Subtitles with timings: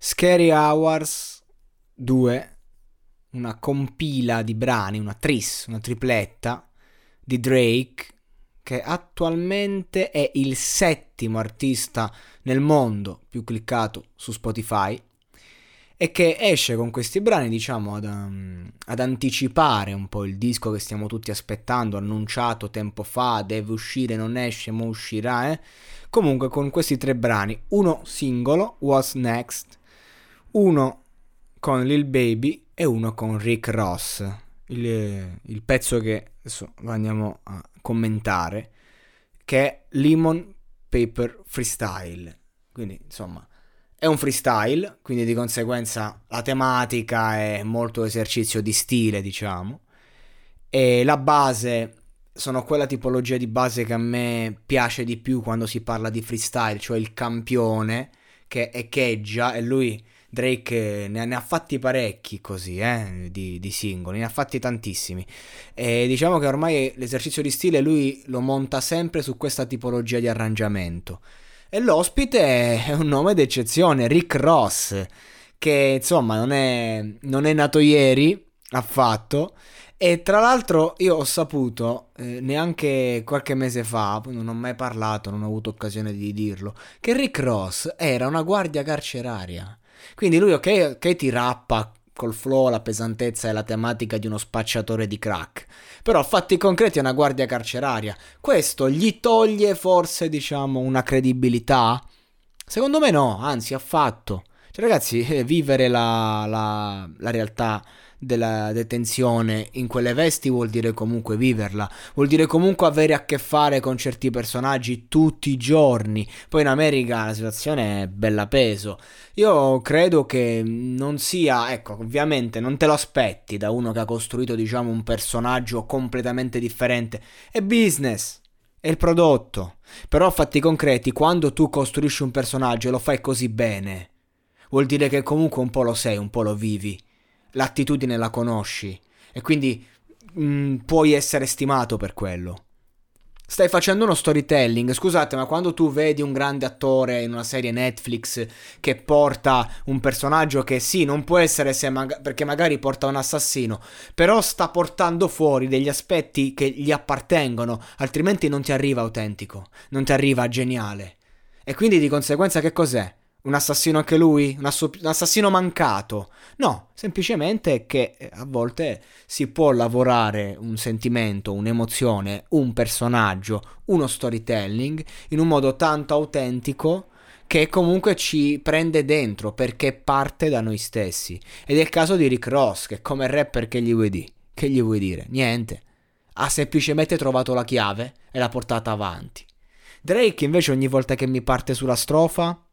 [0.00, 1.42] Scary Hours
[1.92, 2.56] 2,
[3.30, 6.70] una compila di brani, una tris, una tripletta
[7.18, 8.06] di Drake,
[8.62, 15.02] che attualmente è il settimo artista nel mondo più cliccato su Spotify
[15.96, 20.70] e che esce con questi brani, diciamo, ad, um, ad, anticipare un po' il disco
[20.70, 25.60] che stiamo tutti aspettando, annunciato tempo fa, deve uscire, non esce, ma uscirà, eh?
[26.08, 29.77] Comunque con questi tre brani, uno singolo, What's Next,
[30.52, 31.04] uno
[31.58, 34.24] con Lil Baby e uno con Rick Ross.
[34.66, 38.70] Il, il pezzo che adesso andiamo a commentare,
[39.44, 40.54] che è Lemon
[40.88, 42.38] Paper Freestyle.
[42.72, 43.46] Quindi, insomma,
[43.98, 49.80] è un freestyle, quindi di conseguenza la tematica è molto esercizio di stile, diciamo.
[50.70, 51.94] E la base
[52.32, 56.22] sono quella tipologia di base che a me piace di più quando si parla di
[56.22, 58.10] freestyle, cioè il campione
[58.46, 63.70] che echeggia e lui Drake ne ha, ne ha fatti parecchi così, eh, di, di,
[63.70, 65.24] singoli, ne ha fatti tantissimi.
[65.74, 70.28] E diciamo che ormai l'esercizio di stile lui lo monta sempre su questa tipologia di
[70.28, 71.20] arrangiamento.
[71.70, 75.06] E l'ospite è un nome d'eccezione, Rick Ross,
[75.58, 79.54] che insomma non è, non è nato ieri affatto.
[79.96, 85.30] E tra l'altro io ho saputo, eh, neanche qualche mese fa, non ho mai parlato,
[85.30, 89.76] non ho avuto occasione di dirlo, che Rick Ross era una guardia carceraria.
[90.14, 94.38] Quindi lui, ok, ok, ti rappa col flow, la pesantezza e la tematica di uno
[94.38, 95.66] spacciatore di crack.
[96.02, 98.16] Però fatti concreti è una guardia carceraria.
[98.40, 102.02] Questo gli toglie forse, diciamo, una credibilità?
[102.66, 104.42] Secondo me no, anzi affatto.
[104.70, 107.82] Cioè ragazzi, eh, vivere la, la, la realtà
[108.18, 113.38] della detenzione in quelle vesti vuol dire comunque viverla, vuol dire comunque avere a che
[113.38, 116.28] fare con certi personaggi tutti i giorni.
[116.48, 118.98] Poi in America la situazione è bella peso.
[119.34, 124.04] Io credo che non sia, ecco, ovviamente non te lo aspetti da uno che ha
[124.04, 127.22] costruito, diciamo, un personaggio completamente differente.
[127.50, 128.40] È business.
[128.80, 129.76] È il prodotto.
[130.08, 134.10] Però fatti concreti, quando tu costruisci un personaggio e lo fai così bene,
[134.70, 136.98] vuol dire che comunque un po' lo sei, un po' lo vivi
[137.52, 138.98] l'attitudine la conosci
[139.32, 139.84] e quindi
[140.32, 142.64] mh, mm, puoi essere stimato per quello.
[143.50, 147.70] Stai facendo uno storytelling, scusate, ma quando tu vedi un grande attore in una serie
[147.70, 148.46] Netflix
[148.78, 153.16] che porta un personaggio che sì, non può essere se mag- perché magari porta un
[153.16, 153.80] assassino,
[154.14, 160.04] però sta portando fuori degli aspetti che gli appartengono, altrimenti non ti arriva autentico, non
[160.04, 161.16] ti arriva geniale.
[161.64, 163.14] E quindi di conseguenza che cos'è?
[163.40, 164.56] Un assassino anche lui?
[164.58, 166.30] Un, asso- un, assassino mancato?
[166.56, 174.08] No, semplicemente che eh, a volte si può lavorare un sentimento, un'emozione, un personaggio, uno
[174.08, 177.10] storytelling in un modo tanto autentico
[177.46, 181.40] che comunque ci prende dentro perché parte da noi stessi.
[181.64, 184.32] Ed è il caso di Rick Ross, che come rapper che gli vuoi dire?
[184.52, 185.26] Che gli vuoi dire?
[185.28, 185.82] Niente.
[186.34, 189.46] Ha semplicemente trovato la chiave e l'ha portata avanti.
[190.02, 192.64] Drake invece ogni volta che mi parte sulla strofa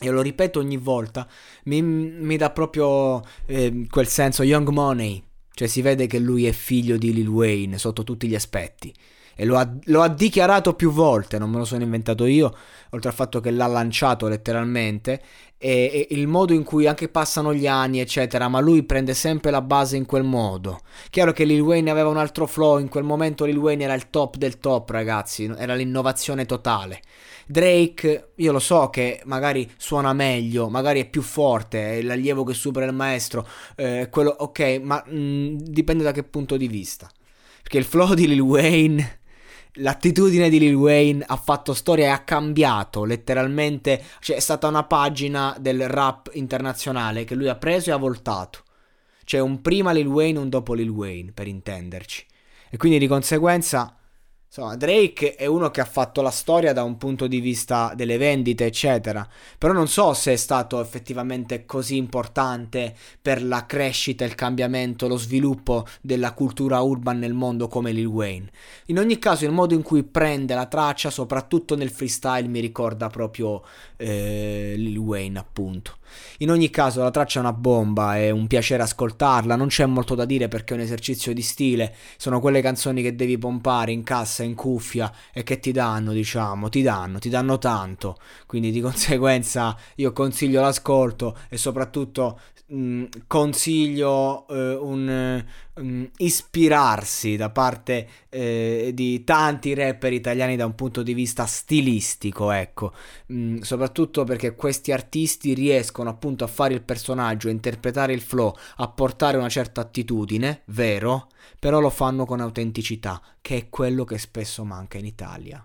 [0.00, 1.28] e lo ripeto ogni volta,
[1.64, 6.52] mi, mi dà proprio eh, quel senso young money, cioè si vede che lui è
[6.52, 8.92] figlio di Lil Wayne sotto tutti gli aspetti.
[9.40, 12.54] E lo ha, lo ha, dichiarato più volte, non me lo sono inventato io,
[12.90, 15.22] oltre al fatto che l'ha lanciato letteralmente,
[15.56, 19.50] e, e, il modo in cui anche passano gli anni, eccetera, ma lui prende sempre
[19.50, 20.80] la base in quel modo.
[21.08, 24.10] Chiaro che Lil Wayne aveva un altro flow, in quel momento Lil Wayne era il
[24.10, 27.00] top del top, ragazzi, era l'innovazione totale.
[27.46, 32.52] Drake, io lo so che magari suona meglio, magari è più forte, è l'allievo che
[32.52, 37.10] supera il maestro, eh, quello, ok, ma mh, mm, dipende da che punto di vista.
[37.62, 39.19] Perché il flow di Lil Wayne
[39.74, 44.84] l'attitudine di Lil Wayne ha fatto storia e ha cambiato letteralmente, cioè è stata una
[44.84, 48.64] pagina del rap internazionale che lui ha preso e ha voltato.
[49.24, 52.26] C'è un prima Lil Wayne un dopo Lil Wayne, per intenderci.
[52.68, 53.99] E quindi di conseguenza
[54.52, 58.18] Insomma, Drake è uno che ha fatto la storia da un punto di vista delle
[58.18, 59.24] vendite, eccetera.
[59.56, 65.16] Però non so se è stato effettivamente così importante per la crescita, il cambiamento, lo
[65.16, 68.50] sviluppo della cultura urban nel mondo come Lil Wayne.
[68.86, 73.06] In ogni caso, il modo in cui prende la traccia, soprattutto nel freestyle, mi ricorda
[73.06, 73.62] proprio
[73.98, 75.98] eh, Lil Wayne, appunto.
[76.38, 80.14] In ogni caso la traccia è una bomba, è un piacere ascoltarla, non c'è molto
[80.14, 84.02] da dire perché è un esercizio di stile, sono quelle canzoni che devi pompare in
[84.02, 88.16] cassa, in cuffia e che ti danno, diciamo, ti danno, ti danno tanto,
[88.46, 95.44] quindi di conseguenza io consiglio l'ascolto e soprattutto mh, consiglio eh, un
[95.80, 102.50] um, ispirarsi da parte eh, di tanti rapper italiani da un punto di vista stilistico,
[102.50, 102.92] ecco,
[103.32, 108.54] mm, soprattutto perché questi artisti riescono appunto a fare il personaggio, a interpretare il flow,
[108.76, 111.28] a portare una certa attitudine, vero,
[111.58, 115.64] però lo fanno con autenticità, che è quello che spesso manca in Italia.